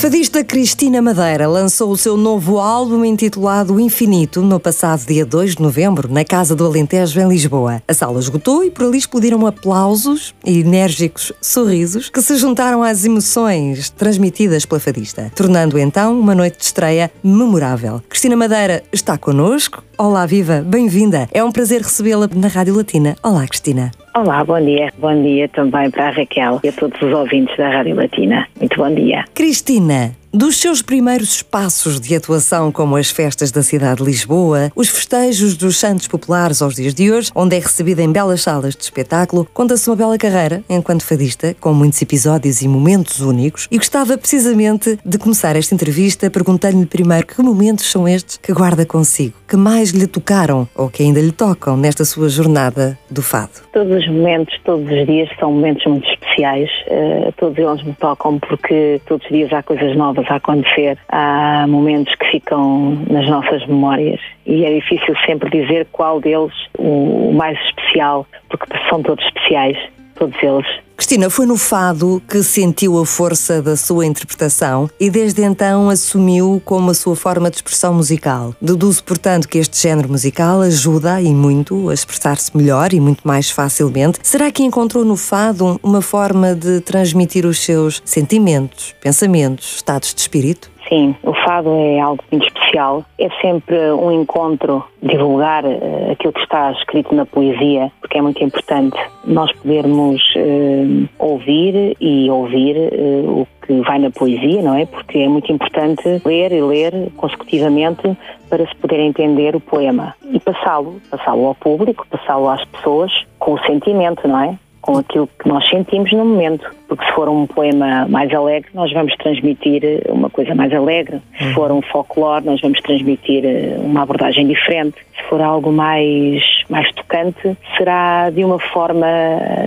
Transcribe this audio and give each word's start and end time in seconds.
fadista 0.00 0.42
Cristina 0.42 1.02
Madeira 1.02 1.46
lançou 1.46 1.90
o 1.90 1.96
seu 1.96 2.16
novo 2.16 2.58
álbum 2.58 3.04
intitulado 3.04 3.78
Infinito 3.78 4.40
no 4.40 4.58
passado 4.58 5.04
dia 5.04 5.26
2 5.26 5.56
de 5.56 5.62
novembro, 5.62 6.10
na 6.10 6.24
Casa 6.24 6.56
do 6.56 6.64
Alentejo, 6.64 7.20
em 7.20 7.28
Lisboa. 7.28 7.82
A 7.86 7.92
sala 7.92 8.18
esgotou 8.18 8.64
e 8.64 8.70
por 8.70 8.86
ali 8.86 8.96
explodiram 8.96 9.46
aplausos 9.46 10.34
e 10.42 10.60
enérgicos 10.60 11.34
sorrisos 11.42 12.08
que 12.08 12.22
se 12.22 12.34
juntaram 12.36 12.82
às 12.82 13.04
emoções 13.04 13.90
transmitidas 13.90 14.64
pela 14.64 14.80
fadista, 14.80 15.30
tornando 15.36 15.78
então 15.78 16.18
uma 16.18 16.34
noite 16.34 16.56
de 16.56 16.64
estreia 16.64 17.10
memorável. 17.22 18.02
Cristina 18.08 18.34
Madeira 18.34 18.82
está 18.90 19.18
connosco. 19.18 19.84
Olá, 19.98 20.24
viva, 20.24 20.64
bem-vinda. 20.66 21.28
É 21.30 21.44
um 21.44 21.52
prazer 21.52 21.82
recebê-la 21.82 22.26
na 22.34 22.48
Rádio 22.48 22.74
Latina. 22.74 23.16
Olá, 23.22 23.46
Cristina. 23.46 23.90
Olá, 24.12 24.42
bom 24.44 24.60
dia. 24.60 24.92
Bom 24.98 25.22
dia 25.22 25.48
também 25.48 25.88
para 25.88 26.08
a 26.08 26.10
Raquel 26.10 26.60
e 26.64 26.68
a 26.68 26.72
todos 26.72 27.00
os 27.00 27.12
ouvintes 27.12 27.56
da 27.56 27.68
Rádio 27.68 27.94
Latina. 27.94 28.44
Muito 28.58 28.76
bom 28.76 28.92
dia. 28.92 29.24
Cristina, 29.32 30.16
dos 30.32 30.58
seus 30.58 30.80
primeiros 30.80 31.36
espaços 31.36 32.00
de 32.00 32.14
atuação, 32.14 32.70
como 32.70 32.96
as 32.96 33.10
festas 33.10 33.50
da 33.50 33.62
cidade 33.62 33.98
de 33.98 34.04
Lisboa, 34.04 34.70
os 34.76 34.88
festejos 34.88 35.56
dos 35.56 35.76
Santos 35.76 36.06
Populares 36.06 36.62
aos 36.62 36.76
dias 36.76 36.94
de 36.94 37.10
hoje, 37.10 37.32
onde 37.34 37.56
é 37.56 37.58
recebida 37.58 38.00
em 38.00 38.12
belas 38.12 38.42
salas 38.42 38.76
de 38.76 38.82
espetáculo, 38.84 39.48
conta-se 39.52 39.90
uma 39.90 39.96
bela 39.96 40.16
carreira 40.16 40.62
enquanto 40.68 41.04
fadista, 41.04 41.54
com 41.60 41.74
muitos 41.74 42.00
episódios 42.00 42.62
e 42.62 42.68
momentos 42.68 43.20
únicos, 43.20 43.66
e 43.70 43.76
gostava 43.76 44.16
precisamente 44.16 44.98
de 45.04 45.18
começar 45.18 45.56
esta 45.56 45.74
entrevista 45.74 46.30
perguntando-lhe 46.30 46.86
primeiro 46.86 47.26
que 47.26 47.42
momentos 47.42 47.90
são 47.90 48.06
estes 48.06 48.36
que 48.36 48.52
guarda 48.52 48.86
consigo, 48.86 49.34
que 49.48 49.56
mais 49.56 49.90
lhe 49.90 50.06
tocaram 50.06 50.68
ou 50.76 50.88
que 50.88 51.02
ainda 51.02 51.20
lhe 51.20 51.32
tocam 51.32 51.76
nesta 51.76 52.04
sua 52.04 52.28
jornada 52.28 52.96
do 53.10 53.20
fado. 53.20 53.50
Todos 53.72 53.96
os 53.96 54.06
momentos, 54.06 54.54
todos 54.64 54.88
os 54.88 55.06
dias 55.06 55.28
são 55.40 55.52
momentos 55.52 55.84
muito 55.86 56.08
especiais. 56.08 56.70
Uh, 56.86 57.32
todos 57.36 57.58
eles 57.58 57.82
me 57.82 57.94
tocam 57.94 58.38
porque 58.38 59.00
todos 59.06 59.24
os 59.26 59.32
dias 59.32 59.52
há 59.52 59.62
coisas 59.62 59.96
novas 59.96 60.19
a 60.28 60.36
acontecer. 60.36 60.98
Há 61.08 61.66
momentos 61.68 62.14
que 62.16 62.30
ficam 62.30 62.96
nas 63.08 63.28
nossas 63.28 63.66
memórias 63.66 64.20
e 64.46 64.64
é 64.64 64.74
difícil 64.74 65.14
sempre 65.26 65.50
dizer 65.50 65.86
qual 65.92 66.20
deles 66.20 66.52
o 66.78 67.32
mais 67.32 67.58
especial, 67.66 68.26
porque 68.48 68.66
são 68.88 69.02
todos 69.02 69.24
especiais, 69.24 69.78
todos 70.20 70.36
eles. 70.42 70.66
Cristina, 70.96 71.30
foi 71.30 71.46
no 71.46 71.56
fado 71.56 72.22
que 72.28 72.42
sentiu 72.42 72.98
a 72.98 73.06
força 73.06 73.62
da 73.62 73.74
sua 73.74 74.04
interpretação 74.04 74.88
e 75.00 75.08
desde 75.08 75.42
então 75.42 75.88
assumiu 75.88 76.60
como 76.62 76.90
a 76.90 76.94
sua 76.94 77.16
forma 77.16 77.50
de 77.50 77.56
expressão 77.56 77.94
musical. 77.94 78.54
Deduzo, 78.60 79.02
portanto, 79.02 79.48
que 79.48 79.56
este 79.56 79.80
género 79.80 80.10
musical 80.10 80.60
ajuda 80.60 81.22
e 81.22 81.34
muito 81.34 81.88
a 81.88 81.94
expressar-se 81.94 82.54
melhor 82.54 82.92
e 82.92 83.00
muito 83.00 83.26
mais 83.26 83.50
facilmente. 83.50 84.18
Será 84.22 84.52
que 84.52 84.62
encontrou 84.62 85.02
no 85.02 85.16
fado 85.16 85.80
uma 85.82 86.02
forma 86.02 86.54
de 86.54 86.80
transmitir 86.80 87.46
os 87.46 87.60
seus 87.60 88.02
sentimentos, 88.04 88.94
pensamentos, 89.00 89.76
estados 89.76 90.12
de 90.12 90.20
espírito? 90.20 90.70
Sim, 90.90 91.14
o 91.22 91.32
fado 91.32 91.72
é 91.76 92.00
algo 92.00 92.22
muito 92.32 92.48
especial. 92.48 93.04
É 93.16 93.30
sempre 93.40 93.76
um 93.92 94.10
encontro, 94.10 94.84
divulgar 95.00 95.64
uh, 95.64 96.10
aquilo 96.10 96.32
que 96.32 96.40
está 96.40 96.72
escrito 96.72 97.14
na 97.14 97.24
poesia, 97.24 97.92
porque 98.00 98.18
é 98.18 98.20
muito 98.20 98.42
importante 98.42 98.98
nós 99.24 99.52
podermos 99.52 100.20
uh, 100.34 101.08
ouvir 101.16 101.96
e 102.00 102.28
ouvir 102.28 102.76
uh, 102.76 103.42
o 103.42 103.48
que 103.64 103.80
vai 103.82 104.00
na 104.00 104.10
poesia, 104.10 104.60
não 104.62 104.74
é? 104.74 104.84
Porque 104.84 105.18
é 105.18 105.28
muito 105.28 105.52
importante 105.52 106.02
ler 106.24 106.50
e 106.50 106.60
ler 106.60 106.92
consecutivamente 107.16 108.16
para 108.48 108.66
se 108.66 108.74
poder 108.74 108.98
entender 108.98 109.54
o 109.54 109.60
poema 109.60 110.16
e 110.32 110.40
passá-lo, 110.40 111.00
passá-lo 111.08 111.46
ao 111.46 111.54
público, 111.54 112.04
passá-lo 112.10 112.48
às 112.48 112.64
pessoas 112.64 113.12
com 113.38 113.54
o 113.54 113.60
sentimento, 113.60 114.26
não 114.26 114.40
é? 114.40 114.58
Com 114.80 114.98
aquilo 114.98 115.28
que 115.38 115.48
nós 115.48 115.68
sentimos 115.68 116.12
no 116.12 116.24
momento. 116.24 116.70
Porque 116.88 117.04
se 117.04 117.12
for 117.12 117.28
um 117.28 117.46
poema 117.46 118.06
mais 118.08 118.32
alegre, 118.34 118.68
nós 118.74 118.92
vamos 118.92 119.14
transmitir 119.16 119.82
uma 120.08 120.28
coisa 120.28 120.54
mais 120.54 120.72
alegre. 120.72 121.20
Se 121.38 121.44
uhum. 121.44 121.54
for 121.54 121.72
um 121.72 121.82
folclore, 121.82 122.44
nós 122.44 122.60
vamos 122.60 122.80
transmitir 122.80 123.44
eh, 123.44 123.76
uma 123.78 124.02
abordagem 124.02 124.46
diferente. 124.46 124.96
Se 125.16 125.22
for 125.28 125.40
algo 125.40 125.70
mais, 125.70 126.42
mais 126.68 126.90
tocante, 126.92 127.56
será 127.76 128.30
de 128.30 128.44
uma 128.44 128.58
forma 128.58 129.06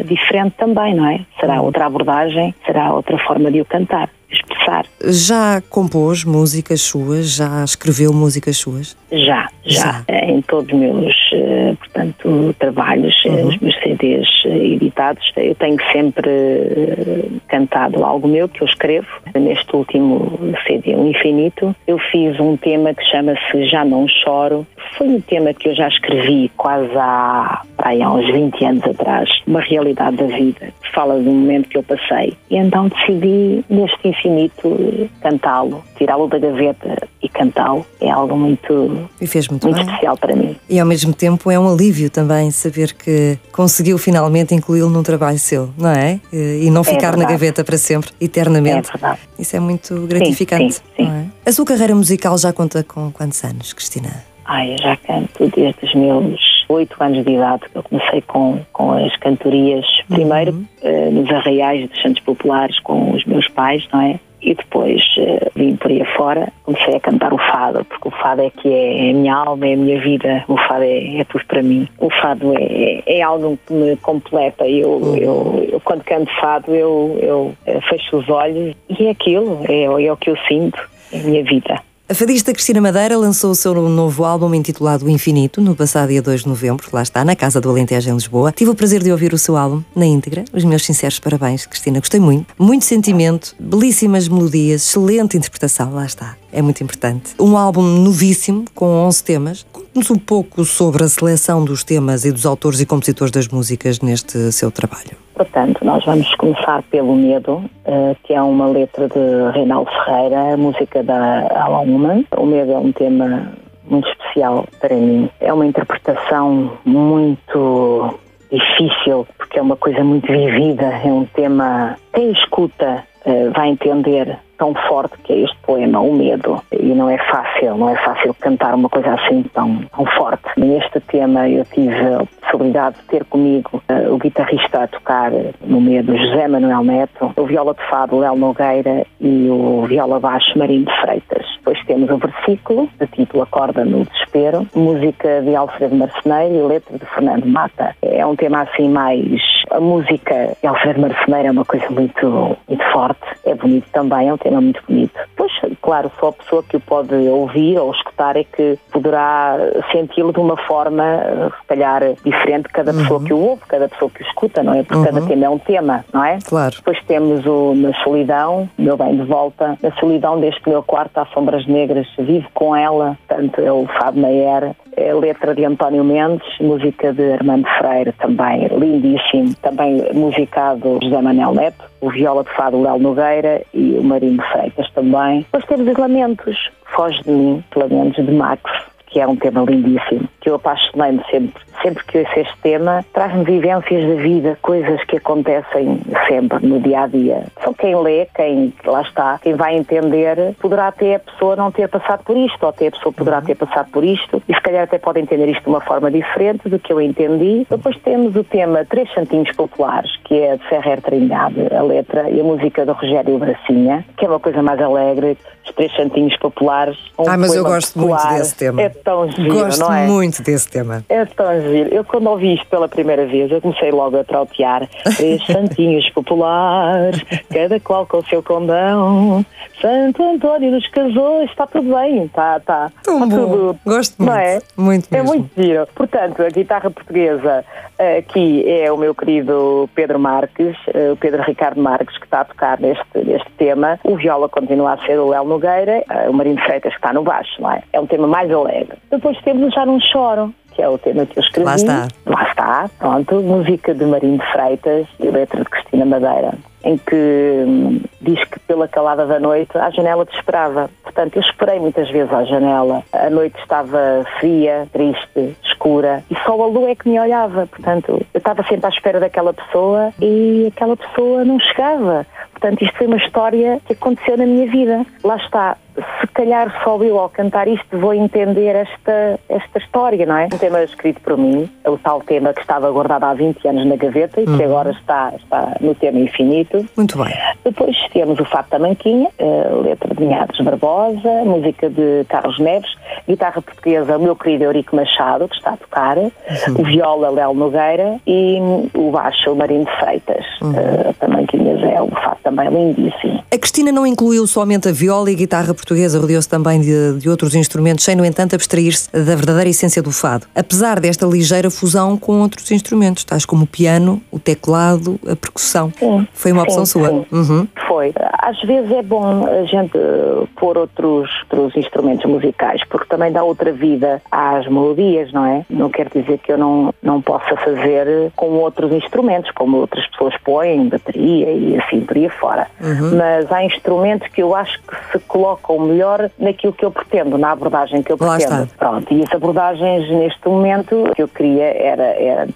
diferente 0.03 0.55
também, 0.57 0.93
não 0.95 1.07
é? 1.07 1.21
Será 1.39 1.59
uhum. 1.59 1.67
outra 1.67 1.85
abordagem, 1.85 2.53
será 2.65 2.93
outra 2.93 3.17
forma 3.19 3.49
de 3.49 3.61
o 3.61 3.65
cantar 3.65 4.09
expressar. 4.33 4.85
Já 5.05 5.61
compôs 5.69 6.23
músicas 6.23 6.81
suas? 6.81 7.35
Já 7.35 7.63
escreveu 7.63 8.13
músicas 8.13 8.57
suas? 8.57 8.97
Já, 9.11 9.47
já. 9.63 10.03
já. 10.07 10.25
Em 10.25 10.41
todos 10.41 10.73
os 10.73 10.79
meus, 10.79 11.15
eh, 11.33 11.75
portanto, 12.03 12.55
trabalhos, 12.59 13.15
eh, 13.25 13.29
uhum. 13.29 13.47
os 13.47 13.57
meus 13.57 13.75
CDs 13.81 14.27
eh, 14.45 14.57
editados, 14.73 15.31
eu 15.37 15.55
tenho 15.55 15.77
sempre 15.91 16.29
cantado 17.47 18.03
algo 18.03 18.27
meu 18.27 18.49
que 18.49 18.61
eu 18.61 18.67
escrevo. 18.67 19.07
Neste 19.35 19.75
último 19.75 20.39
CD, 20.65 20.95
O 20.95 21.07
Infinito, 21.07 21.75
eu 21.87 21.97
fiz 22.11 22.39
um 22.39 22.57
tema 22.57 22.93
que 22.93 23.03
chama-se 23.05 23.69
Já 23.69 23.85
Não 23.85 24.07
Choro. 24.07 24.65
Foi 24.97 25.07
um 25.07 25.21
tema 25.21 25.53
que 25.53 25.69
eu 25.69 25.75
já 25.75 25.87
escrevi 25.87 26.51
quase 26.57 26.91
há, 26.95 27.61
há 27.77 28.13
uns 28.13 28.31
20 28.31 28.65
anos 28.65 28.83
atrás, 28.83 29.29
uma 29.47 29.61
realidade 29.61 30.17
da 30.17 30.25
vida, 30.25 30.73
que 30.81 30.91
fala 30.91 31.19
de 31.19 31.27
um 31.27 31.33
momento 31.33 31.69
que 31.69 31.77
eu 31.77 31.83
passei. 31.83 32.33
E 32.49 32.57
então 32.57 32.87
decidi, 32.87 33.63
neste 33.69 34.07
infinito, 34.07 35.09
cantá-lo, 35.21 35.83
tirá-lo 35.97 36.27
da 36.27 36.37
gaveta 36.37 37.07
e 37.21 37.29
cantá-lo. 37.29 37.85
É 38.01 38.09
algo 38.09 38.35
muito, 38.35 38.73
muito, 38.73 39.65
muito 39.65 39.81
especial 39.81 40.17
para 40.17 40.35
mim. 40.35 40.55
E 40.69 40.79
ao 40.79 40.85
mesmo 40.85 41.13
tempo 41.13 41.49
é 41.49 41.57
um 41.57 41.71
alívio 41.71 41.92
também 42.09 42.51
saber 42.51 42.93
que 42.93 43.37
conseguiu 43.51 43.97
finalmente 43.97 44.53
incluí-lo 44.53 44.89
num 44.89 45.03
trabalho 45.03 45.39
seu, 45.39 45.69
não 45.77 45.89
é? 45.89 46.19
E 46.31 46.69
não 46.69 46.81
é 46.81 46.83
ficar 46.83 47.15
na 47.17 47.25
gaveta 47.25 47.63
para 47.63 47.77
sempre, 47.77 48.11
eternamente. 48.19 48.89
É 48.89 48.91
verdade. 48.91 49.19
Isso 49.37 49.55
é 49.55 49.59
muito 49.59 50.07
gratificante. 50.07 50.75
Sim, 50.75 50.81
sim, 50.97 51.05
sim. 51.05 51.11
É? 51.45 51.49
A 51.49 51.51
sua 51.51 51.65
carreira 51.65 51.95
musical 51.95 52.37
já 52.37 52.53
conta 52.53 52.83
com 52.83 53.11
quantos 53.11 53.43
anos, 53.43 53.73
Cristina? 53.73 54.23
Ai, 54.45 54.73
eu 54.73 54.77
já 54.77 54.97
canto 54.97 55.49
desde 55.55 55.85
os 55.85 55.95
meus 55.95 56.41
oito 56.69 56.95
anos 57.01 57.23
de 57.23 57.31
idade. 57.31 57.63
Eu 57.73 57.83
comecei 57.83 58.21
com, 58.21 58.59
com 58.73 58.91
as 58.91 59.15
cantorias, 59.17 59.85
primeiro 60.09 60.51
uhum. 60.51 60.65
uh, 60.83 61.11
nos 61.11 61.29
arraiais 61.29 61.89
dos 61.89 62.01
Santos 62.01 62.21
Populares 62.23 62.79
com 62.79 63.11
os 63.11 63.23
meus 63.25 63.47
pais, 63.49 63.87
não 63.91 64.01
é? 64.01 64.19
E 64.43 64.53
depois 64.53 65.01
uh, 65.17 65.51
vim 65.55 65.75
por 65.77 65.89
aí 65.89 66.01
afora, 66.01 66.51
comecei 66.63 66.95
a 66.95 66.99
cantar 66.99 67.33
o 67.33 67.37
fado, 67.37 67.85
porque 67.85 68.09
o 68.09 68.11
fado 68.11 68.41
é 68.41 68.49
que 68.49 68.67
é, 68.67 69.07
é 69.07 69.11
a 69.11 69.13
minha 69.13 69.35
alma, 69.35 69.67
é 69.67 69.73
a 69.73 69.77
minha 69.77 69.99
vida, 70.01 70.43
o 70.47 70.57
fado 70.57 70.83
é, 70.83 71.19
é 71.19 71.23
tudo 71.23 71.45
para 71.45 71.63
mim. 71.63 71.87
O 71.97 72.09
fado 72.09 72.53
é, 72.57 73.01
é 73.05 73.21
algo 73.21 73.57
que 73.65 73.73
me 73.73 73.95
completa. 73.97 74.67
Eu, 74.67 74.89
uhum. 74.89 75.15
eu, 75.15 75.69
eu, 75.71 75.79
quando 75.79 76.03
canto 76.03 76.31
fado, 76.39 76.75
eu, 76.75 77.17
eu 77.21 77.55
eh, 77.65 77.79
fecho 77.81 78.17
os 78.17 78.29
olhos 78.29 78.75
e 78.89 79.07
é 79.07 79.09
aquilo, 79.11 79.61
é, 79.67 79.83
é 79.83 80.11
o 80.11 80.17
que 80.17 80.29
eu 80.29 80.37
sinto, 80.47 80.79
é 81.11 81.19
a 81.19 81.23
minha 81.23 81.43
vida. 81.43 81.81
A 82.09 82.13
fadista 82.13 82.51
Cristina 82.51 82.81
Madeira 82.81 83.17
lançou 83.17 83.51
o 83.51 83.55
seu 83.55 83.73
novo 83.73 84.25
álbum 84.25 84.53
intitulado 84.53 85.09
Infinito 85.09 85.61
no 85.61 85.73
passado 85.73 86.09
dia 86.09 86.21
2 86.21 86.41
de 86.41 86.49
novembro, 86.49 86.85
lá 86.91 87.01
está, 87.01 87.23
na 87.23 87.33
Casa 87.33 87.61
do 87.61 87.69
Alentejo 87.69 88.09
em 88.09 88.13
Lisboa. 88.13 88.51
Tive 88.51 88.71
o 88.71 88.75
prazer 88.75 89.01
de 89.01 89.09
ouvir 89.09 89.33
o 89.33 89.37
seu 89.37 89.55
álbum 89.55 89.81
na 89.95 90.05
íntegra. 90.05 90.43
Os 90.51 90.65
meus 90.65 90.83
sinceros 90.83 91.17
parabéns, 91.17 91.65
Cristina, 91.65 91.99
gostei 91.99 92.19
muito. 92.19 92.53
Muito 92.59 92.83
sentimento, 92.83 93.55
belíssimas 93.57 94.27
melodias, 94.27 94.81
excelente 94.81 95.37
interpretação, 95.37 95.93
lá 95.93 96.05
está. 96.05 96.35
É 96.51 96.61
muito 96.61 96.83
importante. 96.83 97.35
Um 97.39 97.55
álbum 97.55 97.81
novíssimo, 97.81 98.65
com 98.75 98.85
11 98.85 99.23
temas. 99.23 99.65
Conte-nos 99.71 100.11
um 100.11 100.17
pouco 100.17 100.65
sobre 100.65 101.05
a 101.05 101.07
seleção 101.07 101.63
dos 101.63 101.85
temas 101.85 102.25
e 102.25 102.33
dos 102.33 102.45
autores 102.45 102.81
e 102.81 102.85
compositores 102.85 103.31
das 103.31 103.47
músicas 103.47 104.01
neste 104.01 104.51
seu 104.51 104.69
trabalho. 104.69 105.22
Portanto, 105.33 105.83
nós 105.83 106.05
vamos 106.05 106.33
começar 106.35 106.83
pelo 106.83 107.15
Medo, 107.15 107.63
eh, 107.85 108.15
que 108.23 108.33
é 108.33 108.41
uma 108.41 108.67
letra 108.67 109.07
de 109.07 109.51
Reinaldo 109.53 109.89
Ferreira, 109.91 110.55
música 110.57 111.01
da 111.03 111.47
Alan 111.55 111.91
Woman. 111.91 112.23
O 112.37 112.45
Medo 112.45 112.71
é 112.71 112.77
um 112.77 112.91
tema 112.91 113.51
muito 113.85 114.07
especial 114.09 114.65
para 114.79 114.95
mim. 114.95 115.29
É 115.39 115.51
uma 115.51 115.65
interpretação 115.65 116.77
muito 116.85 118.19
difícil, 118.51 119.27
porque 119.37 119.57
é 119.57 119.61
uma 119.61 119.75
coisa 119.75 120.03
muito 120.03 120.31
vivida, 120.31 120.85
é 120.85 121.11
um 121.11 121.25
tema. 121.25 121.97
Quem 122.13 122.31
escuta 122.31 123.03
eh, 123.25 123.49
vai 123.49 123.69
entender 123.69 124.37
tão 124.57 124.73
forte 124.87 125.17
que 125.23 125.33
é 125.33 125.39
este 125.39 125.57
poema, 125.65 125.99
O 125.99 126.13
Medo. 126.13 126.61
E 126.71 126.93
não 126.93 127.09
é 127.09 127.17
fácil, 127.17 127.75
não 127.75 127.89
é 127.89 127.95
fácil 127.95 128.33
cantar 128.35 128.75
uma 128.75 128.89
coisa 128.89 129.13
assim 129.15 129.43
tão, 129.53 129.83
tão 129.95 130.05
forte. 130.17 130.43
Neste 130.57 130.99
tema 131.01 131.49
eu 131.49 131.65
tive 131.65 132.27
possibilidade 132.43 132.97
de 132.97 133.03
ter 133.03 133.25
comigo 133.25 133.81
uh, 133.89 134.13
o 134.13 134.17
guitarrista 134.17 134.83
a 134.83 134.87
tocar 134.87 135.31
no 135.61 135.81
Medo, 135.81 136.15
José 136.17 136.47
Manuel 136.47 136.83
Neto, 136.83 137.33
o 137.35 137.45
viola 137.45 137.73
de 137.73 137.89
fado, 137.89 138.19
Léo 138.19 138.35
Nogueira 138.35 139.05
e 139.19 139.49
o 139.49 139.85
viola 139.87 140.19
baixo, 140.19 140.57
Marinho 140.57 140.85
de 140.85 141.01
Freitas. 141.01 141.45
Depois 141.57 141.83
temos 141.85 142.09
o 142.09 142.17
versículo, 142.17 142.89
de 142.99 143.07
título 143.07 143.43
Acorda 143.43 143.85
no 143.85 144.05
Desespero, 144.05 144.67
música 144.75 145.41
de 145.41 145.55
Alfredo 145.55 145.95
Marceneiro 145.95 146.55
e 146.55 146.61
letra 146.67 146.97
de 146.97 147.05
Fernando 147.05 147.45
Mata. 147.45 147.95
É 148.01 148.25
um 148.25 148.35
tema 148.35 148.61
assim 148.61 148.89
mais... 148.89 149.41
A 149.71 149.79
música 149.79 150.55
de 150.61 150.67
Alfredo 150.67 151.01
Marceneiro 151.01 151.47
é 151.47 151.51
uma 151.51 151.65
coisa 151.65 151.89
muito, 151.89 152.57
muito 152.67 152.83
forte, 152.91 153.21
é 153.45 153.55
bonito 153.55 153.87
também, 153.91 154.27
é 154.27 154.33
um 154.33 154.37
tema 154.37 154.61
muito 154.61 154.83
bonito. 154.87 155.17
Depois 155.29 155.51
Claro, 155.83 156.09
só 156.17 156.29
a 156.29 156.33
pessoa 156.33 156.63
que 156.63 156.77
o 156.77 156.79
pode 156.79 157.13
ouvir 157.13 157.77
ou 157.77 157.91
escutar 157.91 158.37
é 158.37 158.45
que 158.45 158.79
poderá 158.89 159.57
senti-lo 159.91 160.31
de 160.31 160.39
uma 160.39 160.55
forma, 160.55 161.51
se 161.59 161.67
calhar, 161.67 162.01
diferente 162.33 162.69
cada 162.69 162.91
uhum. 162.91 162.97
pessoa 162.97 163.23
que 163.23 163.33
o 163.33 163.39
ouve, 163.39 163.61
cada 163.67 163.87
pessoa 163.87 164.11
que 164.11 164.23
o 164.23 164.25
escuta, 164.25 164.63
não 164.63 164.73
é? 164.73 164.83
Porque 164.83 164.95
uhum. 164.95 165.05
cada 165.05 165.21
tema 165.21 165.45
é 165.45 165.49
um 165.49 165.59
tema, 165.59 166.05
não 166.13 166.23
é? 166.23 166.39
Claro. 166.43 166.75
Depois 166.75 166.97
temos 167.05 167.45
o 167.45 167.73
Na 167.75 167.93
Solidão, 168.03 168.69
meu 168.77 168.97
bem 168.97 169.15
de 169.17 169.23
volta, 169.23 169.77
Na 169.81 169.91
Solidão 169.93 170.39
deste 170.39 170.67
meu 170.67 170.83
quarto 170.83 171.17
há 171.17 171.25
sombras 171.27 171.65
negras, 171.67 172.07
vivo 172.17 172.47
com 172.53 172.75
ela, 172.75 173.17
tanto 173.27 173.61
é 173.61 173.71
o 173.71 173.85
Fábio 173.85 174.21
Mayer, 174.21 174.75
é 174.95 175.13
letra 175.13 175.55
de 175.55 175.65
António 175.65 176.03
Mendes, 176.03 176.47
música 176.59 177.13
de 177.13 177.33
Armando 177.33 177.67
Freire, 177.77 178.11
também 178.13 178.67
lindíssimo, 178.67 179.53
também 179.61 180.13
musicado 180.13 180.99
José 181.01 181.21
Manuel 181.21 181.53
Neto, 181.53 181.83
o 182.01 182.09
viola 182.09 182.43
de 182.43 182.49
fado 182.51 182.81
Léo 182.81 182.99
Nogueira 182.99 183.61
e 183.73 183.97
o 183.97 184.03
Marinho 184.03 184.41
Freitas 184.51 184.89
também. 184.91 185.39
Depois 185.39 185.65
temos 185.65 185.87
os 185.87 185.97
lamentos, 185.97 186.71
Foge 186.95 187.23
de 187.23 187.31
mim, 187.31 187.63
lamentos 187.75 188.23
de 188.23 188.31
Max, 188.31 188.61
que 189.07 189.19
é 189.19 189.27
um 189.27 189.35
tema 189.35 189.61
lindíssimo, 189.61 190.27
que 190.43 190.49
eu 190.49 190.55
apaixonei-me 190.55 191.23
sempre. 191.31 191.63
Sempre 191.81 192.03
que 192.03 192.17
ouço 192.19 192.39
este 192.39 192.57
tema, 192.57 193.03
traz-me 193.13 193.45
vivências 193.45 194.05
da 194.05 194.21
vida, 194.21 194.57
coisas 194.61 195.01
que 195.05 195.17
acontecem 195.17 196.01
sempre 196.27 196.65
no 196.65 196.81
dia 196.81 197.03
a 197.03 197.07
dia. 197.07 197.45
Só 197.63 197.73
quem 197.73 197.95
lê, 197.95 198.27
quem 198.35 198.73
lá 198.85 199.01
está, 199.01 199.39
quem 199.41 199.55
vai 199.55 199.77
entender, 199.77 200.53
poderá 200.59 200.89
até 200.89 201.15
a 201.15 201.19
pessoa 201.19 201.55
não 201.55 201.71
ter 201.71 201.87
passado 201.87 202.23
por 202.25 202.35
isto, 202.35 202.61
ou 202.61 202.69
até 202.69 202.87
a 202.87 202.91
pessoa 202.91 203.13
poderá 203.13 203.41
ter 203.41 203.55
passado 203.55 203.89
por 203.91 204.03
isto, 204.03 204.43
e 204.47 204.53
se 204.53 204.61
calhar 204.61 204.83
até 204.83 204.97
pode 204.97 205.21
entender 205.21 205.47
isto 205.47 205.63
de 205.63 205.69
uma 205.69 205.81
forma 205.81 206.11
diferente 206.11 206.67
do 206.67 206.77
que 206.77 206.91
eu 206.91 206.99
entendi. 206.99 207.65
Depois 207.69 207.97
temos 208.01 208.35
o 208.35 208.43
tema 208.43 208.85
Três 208.85 209.11
Santinhos 209.13 209.55
Populares, 209.55 210.11
que 210.25 210.35
é 210.35 210.57
de 210.57 210.67
Ferrer 210.67 211.01
Trindade, 211.01 211.73
a 211.73 211.81
letra, 211.81 212.29
e 212.29 212.39
a 212.39 212.43
música 212.43 212.85
do 212.85 212.91
Rogério 212.91 213.37
Bracinha, 213.37 214.05
que 214.17 214.25
é 214.25 214.29
uma 214.29 214.39
coisa 214.39 214.61
mais 214.61 214.81
alegre, 214.81 215.37
os 215.65 215.73
Três 215.73 215.95
Santinhos 215.95 216.37
Populares. 216.37 216.97
Um 217.17 217.29
ah, 217.29 217.37
mas 217.37 217.55
eu 217.55 217.63
gosto 217.63 217.93
popular. 217.93 218.25
muito 218.25 218.39
desse 218.39 218.55
tema. 218.55 218.81
É 218.81 218.89
tão 218.89 219.31
giro, 219.31 219.53
Gosto 219.53 219.79
não 219.79 219.93
é? 219.93 220.05
muito 220.05 220.32
desse 220.41 220.69
tema. 220.69 221.03
É 221.09 221.25
tão 221.25 221.61
giro. 221.61 221.93
Eu 221.93 222.03
quando 222.03 222.27
ouvi 222.29 222.55
isto 222.55 222.65
pela 222.67 222.87
primeira 222.87 223.25
vez, 223.25 223.51
eu 223.51 223.61
comecei 223.61 223.91
logo 223.91 224.17
a 224.17 224.23
trautear. 224.23 224.87
Três 225.17 225.45
santinhos 225.47 226.09
populares, 226.09 227.21
cada 227.51 227.79
qual 227.79 228.05
com 228.05 228.17
o 228.17 228.25
seu 228.25 228.41
condão. 228.41 229.45
Santo 229.81 230.23
António 230.23 230.71
nos 230.71 230.87
casou, 230.87 231.43
está 231.43 231.67
tudo 231.67 231.93
bem, 231.93 232.23
está, 232.23 232.57
está. 232.57 232.91
Tão 233.03 233.23
está 233.23 233.35
bom. 233.35 233.49
Tudo, 233.49 233.79
Gosto 233.85 234.15
muito. 234.17 234.31
Não 234.31 234.39
é? 234.39 234.59
Muito 234.77 235.07
mesmo. 235.11 235.17
É 235.17 235.37
muito 235.37 235.49
giro. 235.61 235.87
Portanto, 235.93 236.41
a 236.41 236.49
guitarra 236.49 236.89
portuguesa 236.89 237.65
aqui 238.17 238.63
é 238.67 238.91
o 238.91 238.97
meu 238.97 239.13
querido 239.13 239.89
Pedro 239.93 240.19
Marques, 240.19 240.75
eh, 240.93 241.11
o 241.11 241.17
Pedro 241.17 241.43
Ricardo 241.43 241.81
Marques, 241.81 242.17
que 242.17 242.25
está 242.25 242.41
a 242.41 242.45
tocar 242.45 242.79
neste, 242.79 243.17
neste 243.23 243.49
tema. 243.57 243.99
O 244.03 244.15
viola 244.15 244.49
continua 244.49 244.93
a 244.93 244.97
ser 245.05 245.19
o 245.19 245.29
Léo 245.29 245.45
Nogueira, 245.45 246.03
eh, 246.09 246.29
o 246.29 246.33
Marino 246.33 246.61
Freitas 246.61 246.91
que 246.91 246.97
está 246.97 247.13
no 247.13 247.23
baixo, 247.23 247.61
não 247.61 247.71
é? 247.71 247.83
É 247.93 247.99
um 247.99 248.07
tema 248.07 248.27
mais 248.27 248.51
alegre. 248.51 248.97
Depois 249.11 249.39
temos 249.41 249.73
Já 249.73 249.85
Não 249.85 249.99
Choro, 250.23 250.53
que 250.71 250.81
é 250.81 250.87
o 250.87 250.97
tema 250.97 251.25
que 251.25 251.37
eu 251.37 251.43
escrevi. 251.43 251.65
Lá 251.65 251.75
está. 251.75 252.07
Lá 252.25 252.43
está, 252.43 252.89
pronto. 252.97 253.41
Música 253.41 253.93
de 253.93 254.05
Marino 254.05 254.41
Freitas 254.53 255.05
e 255.19 255.27
letra 255.29 255.59
de 255.59 255.69
Cristina 255.69 256.05
Madeira 256.05 256.53
em 256.83 256.97
que 256.97 257.63
hum, 257.65 258.01
diz 258.21 258.43
que 258.45 258.59
pela 258.59 258.87
calada 258.87 259.25
da 259.25 259.39
noite 259.39 259.77
a 259.77 259.89
janela 259.89 260.25
te 260.25 260.35
esperava. 260.35 260.89
Portanto, 261.01 261.35
eu 261.37 261.41
esperei 261.41 261.79
muitas 261.79 262.09
vezes 262.09 262.31
à 262.33 262.43
janela. 262.43 263.03
A 263.13 263.29
noite 263.29 263.57
estava 263.59 264.25
fria, 264.39 264.87
triste, 264.91 265.55
escura 265.63 266.23
e 266.29 266.35
só 266.45 266.61
a 266.61 266.67
lua 266.67 266.89
é 266.89 266.95
que 266.95 267.07
me 267.07 267.19
olhava. 267.19 267.67
Portanto, 267.67 268.21
eu 268.33 268.37
estava 268.37 268.63
sempre 268.63 268.85
à 268.85 268.89
espera 268.89 269.19
daquela 269.19 269.53
pessoa 269.53 270.11
e 270.21 270.71
aquela 270.75 270.97
pessoa 270.97 271.45
não 271.45 271.59
chegava. 271.59 272.25
Portanto, 272.51 272.83
isto 272.83 272.97
foi 272.97 273.07
uma 273.07 273.17
história 273.17 273.79
que 273.85 273.93
aconteceu 273.93 274.37
na 274.37 274.45
minha 274.45 274.69
vida. 274.69 275.05
Lá 275.23 275.37
está, 275.37 275.77
se 275.95 276.27
calhar 276.33 276.73
só 276.83 277.01
eu 277.03 277.19
ao 277.19 277.29
cantar 277.29 277.67
isto 277.67 277.97
vou 277.97 278.13
entender 278.13 278.75
esta, 278.75 279.39
esta 279.49 279.77
história, 279.77 280.25
não 280.25 280.37
é? 280.37 280.45
Um 280.45 280.57
tema 280.57 280.83
escrito 280.83 281.21
por 281.21 281.37
mim, 281.37 281.69
é 281.83 281.89
o 281.89 281.97
tal 281.97 282.21
tema 282.21 282.53
que 282.53 282.61
estava 282.61 282.89
guardado 282.91 283.23
há 283.25 283.33
20 283.33 283.67
anos 283.67 283.85
na 283.85 283.95
gaveta 283.95 284.41
e 284.41 284.45
que 284.45 284.51
uhum. 284.51 284.63
agora 284.63 284.91
está, 284.91 285.33
está 285.35 285.77
no 285.81 285.93
tema 285.95 286.19
infinito. 286.19 286.85
Muito 286.95 287.17
bem. 287.21 287.33
Depois 287.63 287.95
temos 288.11 288.39
o 288.39 288.45
Fato 288.45 288.69
da 288.71 288.79
Manquinha, 288.79 289.29
letra 289.83 290.13
de 290.13 290.21
Minhados 290.21 290.59
Barbosa, 290.59 291.43
música 291.45 291.89
de 291.89 292.25
Carlos 292.29 292.59
Neves, 292.59 292.91
guitarra 293.27 293.61
portuguesa, 293.61 294.17
o 294.17 294.21
meu 294.21 294.35
querido 294.35 294.65
Eurico 294.65 294.95
Machado, 294.95 295.47
que 295.47 295.55
está 295.55 295.71
a 295.71 295.77
tocar, 295.77 296.17
uhum. 296.17 296.31
o 296.79 296.83
viola 296.83 297.29
Léo 297.29 297.53
Nogueira 297.53 298.19
e 298.25 298.59
o 298.93 299.11
baixo 299.11 299.55
Marinho 299.55 299.85
de 299.85 299.91
Freitas. 299.97 300.45
Uhum. 300.61 300.71
Uh, 300.71 301.13
também 301.19 301.45
é 301.93 302.01
o 302.01 302.09
fato 302.09 302.39
também 302.43 302.69
lindíssimo. 302.69 303.43
A 303.51 303.57
Cristina 303.57 303.91
não 303.91 304.05
incluiu 304.05 304.47
somente 304.47 304.89
a 304.89 304.91
viola 304.91 305.29
e 305.29 305.33
a 305.33 305.37
guitarra 305.37 305.73
portuguesa, 305.73 305.82
rodeou-se 305.89 306.47
também 306.47 306.81
de, 306.81 307.19
de, 307.19 307.29
outros 307.29 307.55
instrumentos, 307.55 308.03
sem, 308.03 308.15
no 308.15 308.25
entanto, 308.25 308.55
abstrair-se 308.55 309.11
da 309.11 309.35
verdadeira 309.35 309.69
essência 309.69 310.01
do 310.01 310.11
fado. 310.11 310.45
Apesar 310.55 310.99
desta 310.99 311.25
ligeira 311.25 311.69
fusão 311.69 312.17
com 312.17 312.41
outros 312.41 312.69
instrumentos, 312.71 313.23
tais 313.23 313.45
como 313.45 313.63
o 313.63 313.67
piano, 313.67 314.21
o 314.31 314.39
teclado, 314.39 315.19
a 315.27 315.35
percussão. 315.35 315.91
Sim, 315.97 316.27
Foi 316.33 316.51
uma 316.51 316.63
opção 316.63 316.85
sim, 316.85 316.91
sua. 316.91 317.09
Sim. 317.09 317.25
Uhum. 317.31 317.67
Foi. 317.87 318.13
Às 318.39 318.61
vezes 318.61 318.91
é 318.91 319.01
bom 319.01 319.47
a 319.47 319.65
gente 319.65 319.97
pôr 320.55 320.77
outros, 320.77 321.29
outros 321.51 321.75
instrumentos 321.75 322.25
musicais, 322.25 322.81
porque 322.89 323.07
também 323.07 323.31
dá 323.31 323.43
outra 323.43 323.71
vida 323.71 324.21
às 324.31 324.67
melodias, 324.67 325.31
não 325.31 325.45
é? 325.45 325.65
Não 325.69 325.89
quer 325.89 326.09
dizer 326.09 326.39
que 326.39 326.51
eu 326.51 326.57
não, 326.57 326.93
não 327.01 327.21
possa 327.21 327.55
fazer 327.57 328.31
com 328.35 328.47
outros 328.57 328.91
instrumentos, 328.91 329.51
como 329.51 329.77
outras 329.77 330.05
pessoas 330.07 330.35
põem, 330.43 330.87
bateria 330.87 331.51
e 331.51 331.77
assim 331.77 332.01
por 332.01 332.17
aí 332.17 332.29
fora. 332.29 332.67
Uhum. 332.81 333.17
Mas 333.17 333.51
há 333.51 333.63
instrumentos 333.63 334.27
que 334.29 334.41
eu 334.41 334.55
acho 334.55 334.79
que 334.81 335.11
se 335.11 335.19
colocam 335.27 335.72
melhor 335.79 336.29
naquilo 336.39 336.73
que 336.73 336.85
eu 336.85 336.91
pretendo, 336.91 337.37
na 337.37 337.51
abordagem 337.51 338.01
que 338.01 338.11
eu 338.11 338.17
pretendo. 338.17 338.69
Pronto, 338.77 339.13
e 339.13 339.23
as 339.23 339.31
abordagens 339.33 340.09
neste 340.09 340.47
momento 340.47 341.11
que 341.15 341.23
eu 341.23 341.27
queria 341.27 341.65
era, 341.65 342.03
era 342.03 342.47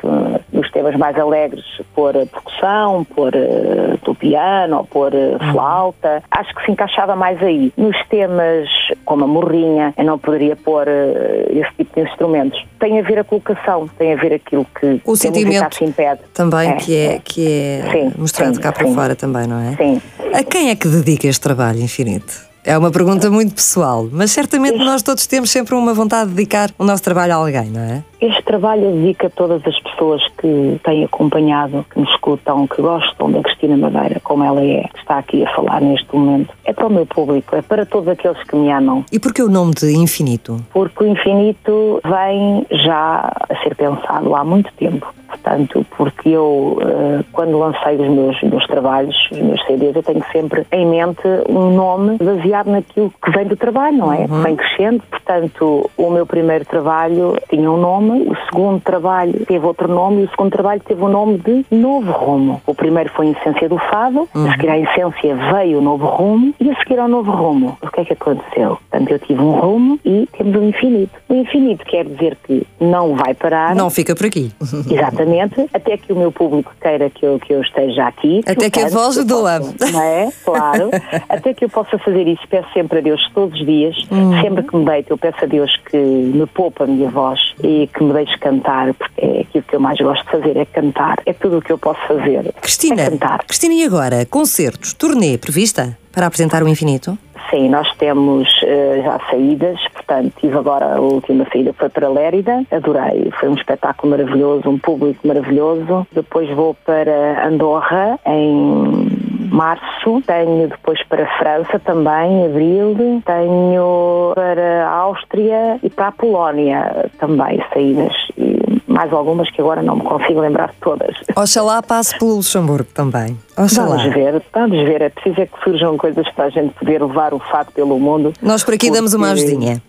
dos 0.51 0.71
temas 0.71 0.95
mais 0.95 1.17
alegres, 1.17 1.65
pôr 1.93 2.17
a 2.17 2.25
percussão, 2.25 3.03
pôr 3.15 3.33
uh, 3.35 3.97
do 4.03 4.15
piano, 4.15 4.87
pôr 4.89 5.13
uh, 5.13 5.51
flauta. 5.51 6.23
Acho 6.31 6.53
que 6.55 6.65
se 6.65 6.71
encaixava 6.71 7.15
mais 7.15 7.41
aí. 7.41 7.71
Nos 7.77 7.95
temas 8.07 8.67
como 9.05 9.25
a 9.25 9.27
morrinha, 9.27 9.93
eu 9.97 10.03
não 10.03 10.17
poderia 10.17 10.55
pôr 10.55 10.87
uh, 10.87 11.57
esse 11.57 11.71
tipo 11.77 11.95
de 11.95 12.07
instrumentos. 12.07 12.65
Tem 12.79 12.99
a 12.99 13.03
ver 13.03 13.19
a 13.19 13.23
colocação, 13.23 13.87
tem 13.97 14.13
a 14.13 14.15
ver 14.15 14.33
aquilo 14.33 14.65
que 14.79 15.01
o 15.05 15.15
sentimento 15.15 15.75
se 15.75 15.83
impede. 15.83 16.21
também 16.33 16.69
é, 16.69 16.73
que 16.75 16.95
é, 16.95 17.05
é. 17.15 17.19
que 17.19 17.47
é 17.47 17.91
sim, 17.91 18.13
mostrado 18.17 18.55
sim, 18.55 18.61
cá 18.61 18.71
para 18.71 18.87
sim. 18.87 18.95
fora 18.95 19.15
também, 19.15 19.47
não 19.47 19.59
é? 19.59 19.75
Sim. 19.75 20.01
A 20.33 20.43
quem 20.43 20.69
é 20.69 20.75
que 20.75 20.87
dedica 20.87 21.27
este 21.27 21.41
trabalho 21.41 21.79
infinito? 21.79 22.46
É 22.67 22.77
uma 22.77 22.91
pergunta 22.91 23.31
muito 23.31 23.55
pessoal, 23.55 24.09
mas 24.11 24.31
certamente 24.31 24.77
nós 24.77 25.01
todos 25.01 25.25
temos 25.25 25.49
sempre 25.49 25.73
uma 25.73 25.93
vontade 25.93 26.31
de 26.31 26.35
dedicar 26.35 26.69
o 26.77 26.83
nosso 26.83 27.01
trabalho 27.01 27.31
a 27.31 27.35
alguém, 27.37 27.71
não 27.71 27.79
é? 27.79 28.03
Este 28.19 28.43
trabalho 28.43 28.91
dedica 28.91 29.27
a 29.27 29.29
todas 29.29 29.65
as 29.65 29.79
pessoas 29.79 30.21
que 30.37 30.77
têm 30.83 31.05
acompanhado, 31.05 31.85
que 31.89 31.97
nos 31.97 32.09
escutam, 32.09 32.67
que 32.67 32.81
gostam 32.81 33.31
da 33.31 33.41
Cristina 33.41 33.77
Madeira, 33.77 34.19
como 34.21 34.43
ela 34.43 34.61
é, 34.61 34.83
que 34.83 34.99
está 34.99 35.17
aqui 35.17 35.45
a 35.45 35.55
falar 35.55 35.79
neste 35.79 36.13
momento. 36.13 36.53
É 36.65 36.73
para 36.73 36.87
o 36.87 36.89
meu 36.89 37.05
público, 37.05 37.55
é 37.55 37.61
para 37.61 37.85
todos 37.85 38.09
aqueles 38.09 38.43
que 38.43 38.57
me 38.57 38.69
amam. 38.69 39.05
E 39.13 39.17
por 39.17 39.33
que 39.33 39.41
o 39.41 39.49
nome 39.49 39.73
de 39.73 39.95
Infinito? 39.95 40.59
Porque 40.73 41.05
o 41.05 41.07
Infinito 41.07 42.01
vem 42.03 42.67
já 42.83 43.31
a 43.49 43.63
ser 43.63 43.77
pensado 43.77 44.35
há 44.35 44.43
muito 44.43 44.69
tempo. 44.73 45.07
Portanto, 45.47 45.85
porque 45.95 46.29
eu, 46.29 46.77
eh, 46.81 47.23
quando 47.31 47.57
lancei 47.57 47.95
os 47.95 48.09
meus, 48.09 48.41
meus 48.43 48.67
trabalhos, 48.67 49.15
os 49.31 49.39
meus 49.39 49.65
CDs, 49.65 49.95
eu 49.95 50.03
tenho 50.03 50.21
sempre 50.29 50.67
em 50.73 50.85
mente 50.85 51.21
um 51.47 51.73
nome 51.73 52.17
baseado 52.17 52.69
naquilo 52.69 53.13
que 53.23 53.31
vem 53.31 53.45
do 53.45 53.55
trabalho, 53.55 53.97
não 53.97 54.11
é? 54.11 54.25
Uhum. 54.29 54.41
Vem 54.41 54.55
crescendo. 54.57 55.01
Portanto, 55.09 55.89
o 55.95 56.09
meu 56.09 56.25
primeiro 56.25 56.65
trabalho 56.65 57.37
tinha 57.49 57.71
um 57.71 57.77
nome, 57.77 58.23
o 58.23 58.35
segundo 58.49 58.81
trabalho 58.81 59.45
teve 59.45 59.65
outro 59.65 59.87
nome 59.87 60.23
e 60.23 60.25
o 60.25 60.29
segundo 60.31 60.51
trabalho 60.51 60.81
teve 60.85 61.01
o 61.01 61.07
nome 61.07 61.37
de 61.37 61.65
Novo 61.71 62.11
Rumo. 62.11 62.61
O 62.67 62.75
primeiro 62.75 63.09
foi 63.11 63.27
a 63.27 63.31
Essência 63.31 63.69
do 63.69 63.77
Fado, 63.77 64.27
uhum. 64.35 64.49
a 64.49 64.51
seguir 64.51 64.69
à 64.69 64.77
Essência 64.77 65.35
veio 65.53 65.77
o 65.77 65.81
Novo 65.81 66.07
Rumo 66.07 66.53
e 66.59 66.69
a 66.69 66.75
seguir 66.79 66.99
ao 66.99 67.07
Novo 67.07 67.31
Rumo. 67.31 67.77
O 67.81 67.89
que 67.89 68.01
é 68.01 68.05
que 68.05 68.13
aconteceu? 68.13 68.77
Portanto, 68.89 69.11
eu 69.11 69.19
tive 69.19 69.41
um 69.41 69.51
rumo 69.51 69.97
e 70.03 70.27
temos 70.37 70.55
um 70.57 70.67
infinito. 70.67 71.11
O 71.29 71.35
infinito 71.35 71.85
quer 71.85 72.03
dizer 72.03 72.37
que 72.43 72.67
não 72.81 73.15
vai 73.15 73.33
parar. 73.33 73.73
Não 73.75 73.89
fica 73.89 74.13
por 74.13 74.25
aqui. 74.25 74.51
Exatamente 74.91 75.36
até 75.73 75.97
que 75.97 76.13
o 76.13 76.15
meu 76.15 76.31
público 76.31 76.73
queira 76.81 77.09
que 77.09 77.25
eu, 77.25 77.39
que 77.39 77.53
eu 77.53 77.61
esteja 77.61 78.07
aqui. 78.07 78.41
Até 78.45 78.69
que 78.69 78.79
a 78.79 78.89
voz 78.89 79.23
doa. 79.25 79.59
Não 79.59 80.01
é? 80.01 80.29
Claro. 80.43 80.89
até 81.29 81.53
que 81.53 81.65
eu 81.65 81.69
possa 81.69 81.97
fazer 81.97 82.27
isso. 82.27 82.41
Peço 82.49 82.67
sempre 82.73 82.99
a 82.99 83.01
Deus 83.01 83.21
todos 83.33 83.59
os 83.59 83.65
dias, 83.65 83.95
uhum. 84.09 84.41
sempre 84.41 84.63
que 84.63 84.75
me 84.75 84.85
deito, 84.85 85.13
eu 85.13 85.17
peço 85.17 85.43
a 85.43 85.47
Deus 85.47 85.75
que 85.89 85.97
me 85.97 86.45
poupa 86.47 86.83
a 86.83 86.87
minha 86.87 87.09
voz 87.09 87.39
e 87.63 87.87
que 87.93 88.03
me 88.03 88.13
deixe 88.13 88.37
cantar, 88.37 88.93
porque 88.93 89.25
é 89.25 89.41
aquilo 89.41 89.63
que 89.63 89.75
eu 89.75 89.79
mais 89.79 89.97
gosto 89.99 90.23
de 90.25 90.31
fazer, 90.31 90.57
é 90.57 90.65
cantar. 90.65 91.19
É 91.25 91.33
tudo 91.33 91.57
o 91.57 91.61
que 91.61 91.71
eu 91.71 91.77
posso 91.77 91.99
fazer. 92.07 92.53
Cristina, 92.61 93.01
é 93.01 93.09
cantar. 93.09 93.43
Cristina, 93.45 93.73
e 93.73 93.83
agora? 93.83 94.25
Concertos, 94.25 94.93
turnê 94.93 95.37
prevista 95.37 95.97
para 96.17 96.25
apresentar 96.25 96.63
o 96.63 96.67
infinito? 96.67 97.15
Sim, 97.51 97.69
nós 97.69 97.87
temos 97.97 98.49
uh, 98.63 99.03
já 99.03 99.19
saídas, 99.29 99.79
portanto, 99.93 100.33
tive 100.39 100.57
agora 100.57 100.95
a 100.95 100.99
última 100.99 101.45
saída 101.53 101.71
foi 101.73 101.89
para 101.89 102.09
Lérida, 102.09 102.63
adorei, 102.71 103.31
foi 103.39 103.49
um 103.49 103.53
espetáculo 103.53 104.09
maravilhoso, 104.09 104.67
um 104.67 104.79
público 104.79 105.27
maravilhoso. 105.27 106.07
Depois 106.11 106.49
vou 106.55 106.73
para 106.73 107.47
Andorra 107.47 108.19
em 108.25 109.07
março, 109.51 110.23
tenho 110.25 110.67
depois 110.67 111.01
para 111.03 111.23
a 111.23 111.37
França 111.37 111.79
também, 111.79 112.47
abril, 112.47 113.21
tenho 113.23 114.31
para 114.33 114.87
a 114.87 114.91
Áustria 114.91 115.79
e 115.83 115.89
para 115.91 116.07
a 116.07 116.11
Polónia 116.11 117.11
também 117.19 117.63
saídas. 117.71 118.13
E 118.35 118.81
mais 118.87 119.13
algumas 119.13 119.51
que 119.51 119.61
agora 119.61 119.83
não 119.83 119.97
me 119.97 120.01
consigo 120.01 120.39
lembrar 120.39 120.69
de 120.69 120.77
todas. 120.81 121.15
Oxalá 121.35 121.83
passe 121.83 122.17
pelo 122.17 122.37
Luxemburgo 122.37 122.89
também. 122.91 123.37
Oxalá. 123.57 123.97
Vamos 123.97 124.13
ver, 124.13 124.41
vamos 124.53 124.77
ver. 124.77 125.01
É 125.01 125.09
preciso 125.09 125.41
é 125.41 125.45
que 125.45 125.63
surjam 125.63 125.97
coisas 125.97 126.29
para 126.31 126.45
a 126.45 126.49
gente 126.49 126.73
poder 126.75 127.01
levar 127.01 127.33
o 127.33 127.39
fato 127.39 127.71
pelo 127.71 127.99
mundo. 127.99 128.33
Nós 128.41 128.63
por 128.63 128.73
aqui 128.73 128.91
damos 128.91 129.13
uma 129.13 129.31
ajudinha. 129.31 129.81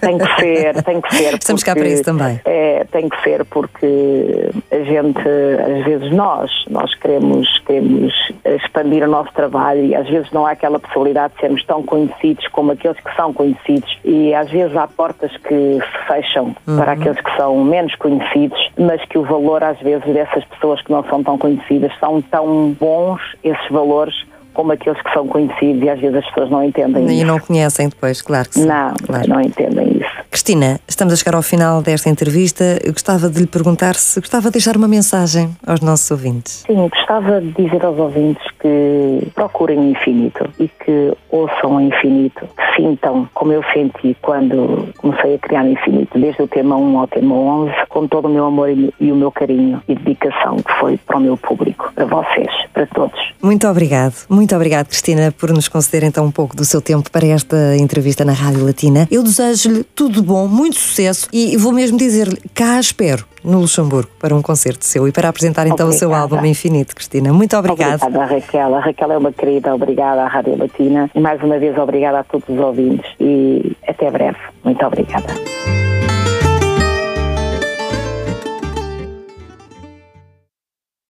Tem 0.00 0.16
que 0.16 0.40
ser, 0.40 0.82
tem 0.82 1.00
que 1.00 1.14
ser. 1.14 1.34
Estamos 1.34 1.62
cá 1.62 1.74
para 1.74 1.86
isso 1.86 2.02
também. 2.02 2.40
É, 2.44 2.84
tem 2.90 3.08
que 3.08 3.22
ser 3.22 3.44
porque 3.44 4.50
a 4.70 4.78
gente, 4.78 5.20
às 5.20 5.84
vezes 5.84 6.10
nós, 6.12 6.50
nós 6.70 6.94
queremos, 6.94 7.46
queremos 7.66 8.14
expandir 8.44 9.02
o 9.04 9.10
nosso 9.10 9.32
trabalho 9.34 9.84
e 9.84 9.94
às 9.94 10.08
vezes 10.08 10.30
não 10.32 10.46
há 10.46 10.52
aquela 10.52 10.78
possibilidade 10.78 11.34
de 11.34 11.40
sermos 11.40 11.64
tão 11.66 11.82
conhecidos 11.82 12.46
como 12.48 12.72
aqueles 12.72 12.98
que 12.98 13.14
são 13.14 13.32
conhecidos 13.32 13.98
e 14.04 14.34
às 14.34 14.50
vezes 14.50 14.74
há 14.76 14.86
portas 14.86 15.30
que 15.36 15.78
se 15.78 16.06
fecham 16.06 16.56
uhum. 16.66 16.76
para 16.76 16.92
aqueles 16.92 17.20
que 17.20 17.36
são 17.36 17.62
menos 17.62 17.94
conhecidos, 17.96 18.58
mas 18.78 19.04
que 19.04 19.18
o 19.18 19.22
valor 19.22 19.62
às 19.62 19.78
vezes 19.80 20.06
dessas 20.14 20.44
pessoas 20.46 20.80
que 20.82 20.90
não 20.90 21.04
são 21.04 21.22
tão 21.22 21.36
conhecidas 21.36 21.92
são 22.00 22.22
tão 22.22 22.74
bons 22.80 22.93
esses 23.42 23.68
valores 23.70 24.14
como 24.54 24.72
aqueles 24.72 25.00
que 25.02 25.12
são 25.12 25.26
conhecidos 25.26 25.82
e 25.82 25.88
às 25.90 26.00
vezes 26.00 26.16
as 26.16 26.26
pessoas 26.26 26.50
não 26.50 26.64
entendem 26.64 27.06
E 27.08 27.16
isso. 27.18 27.26
não 27.26 27.38
conhecem 27.38 27.88
depois, 27.88 28.22
claro 28.22 28.48
que 28.48 28.54
sim. 28.60 28.66
Não, 28.66 28.94
claro. 29.06 29.28
não 29.28 29.40
entendem 29.40 29.98
isso. 29.98 30.14
Cristina, 30.30 30.80
estamos 30.88 31.14
a 31.14 31.16
chegar 31.16 31.36
ao 31.36 31.42
final 31.42 31.80
desta 31.82 32.08
entrevista. 32.08 32.64
Eu 32.82 32.92
gostava 32.92 33.28
de 33.30 33.40
lhe 33.40 33.46
perguntar 33.46 33.94
se 33.94 34.18
gostava 34.20 34.48
de 34.48 34.52
deixar 34.54 34.76
uma 34.76 34.88
mensagem 34.88 35.50
aos 35.66 35.80
nossos 35.80 36.10
ouvintes. 36.10 36.64
Sim, 36.66 36.88
gostava 36.88 37.40
de 37.40 37.52
dizer 37.52 37.84
aos 37.84 37.96
ouvintes 37.98 38.42
que 38.60 39.28
procurem 39.34 39.78
o 39.78 39.90
infinito 39.90 40.48
e 40.58 40.66
que 40.68 41.12
ouçam 41.30 41.76
o 41.76 41.80
infinito, 41.80 42.40
que 42.56 42.76
sintam 42.82 43.28
como 43.32 43.52
eu 43.52 43.62
senti 43.72 44.16
quando 44.22 44.88
comecei 44.96 45.36
a 45.36 45.38
criar 45.38 45.64
o 45.64 45.68
infinito, 45.68 46.18
desde 46.18 46.42
o 46.42 46.48
tema 46.48 46.76
1 46.76 46.98
ao 46.98 47.06
tema 47.06 47.34
11, 47.34 47.72
com 47.88 48.08
todo 48.08 48.24
o 48.26 48.28
meu 48.28 48.46
amor 48.46 48.70
e 48.70 49.12
o 49.12 49.14
meu 49.16 49.30
carinho 49.30 49.80
e 49.88 49.94
dedicação 49.94 50.56
que 50.56 50.72
foi 50.80 50.96
para 50.96 51.16
o 51.16 51.20
meu 51.20 51.36
público, 51.36 51.92
para 51.94 52.06
vocês, 52.06 52.48
para 52.72 52.86
todos. 52.88 53.18
Muito 53.40 53.68
obrigado. 53.68 54.14
Muito 54.28 54.43
obrigado, 54.52 54.88
Cristina, 54.88 55.30
por 55.30 55.52
nos 55.52 55.68
conceder 55.68 56.02
então 56.02 56.24
um 56.24 56.30
pouco 56.30 56.56
do 56.56 56.64
seu 56.64 56.80
tempo 56.80 57.08
para 57.08 57.24
esta 57.24 57.76
entrevista 57.76 58.24
na 58.24 58.32
Rádio 58.32 58.64
Latina. 58.64 59.06
Eu 59.10 59.22
desejo-lhe 59.22 59.84
tudo 59.94 60.20
bom, 60.24 60.48
muito 60.48 60.76
sucesso 60.76 61.28
e 61.32 61.56
vou 61.56 61.70
mesmo 61.70 61.96
dizer-lhe 61.96 62.40
cá 62.52 62.80
espero 62.80 63.24
no 63.44 63.60
Luxemburgo 63.60 64.10
para 64.18 64.34
um 64.34 64.42
concerto 64.42 64.84
seu 64.84 65.06
e 65.06 65.12
para 65.12 65.28
apresentar 65.28 65.66
então 65.66 65.86
obrigada. 65.86 65.94
o 65.94 65.98
seu 65.98 66.14
álbum 66.14 66.44
Infinito, 66.44 66.94
Cristina. 66.96 67.32
Muito 67.32 67.56
obrigada. 67.56 68.04
Obrigada, 68.04 68.34
Raquel. 68.34 68.74
A 68.74 68.80
Raquel 68.80 69.12
é 69.12 69.18
uma 69.18 69.32
querida, 69.32 69.74
obrigada 69.74 70.22
à 70.22 70.26
Rádio 70.26 70.56
Latina 70.56 71.10
e 71.14 71.20
mais 71.20 71.40
uma 71.42 71.58
vez 71.58 71.78
obrigada 71.78 72.20
a 72.20 72.24
todos 72.24 72.48
os 72.48 72.58
ouvintes 72.58 73.08
e 73.20 73.76
até 73.86 74.10
breve. 74.10 74.38
Muito 74.64 74.84
obrigada. 74.84 75.32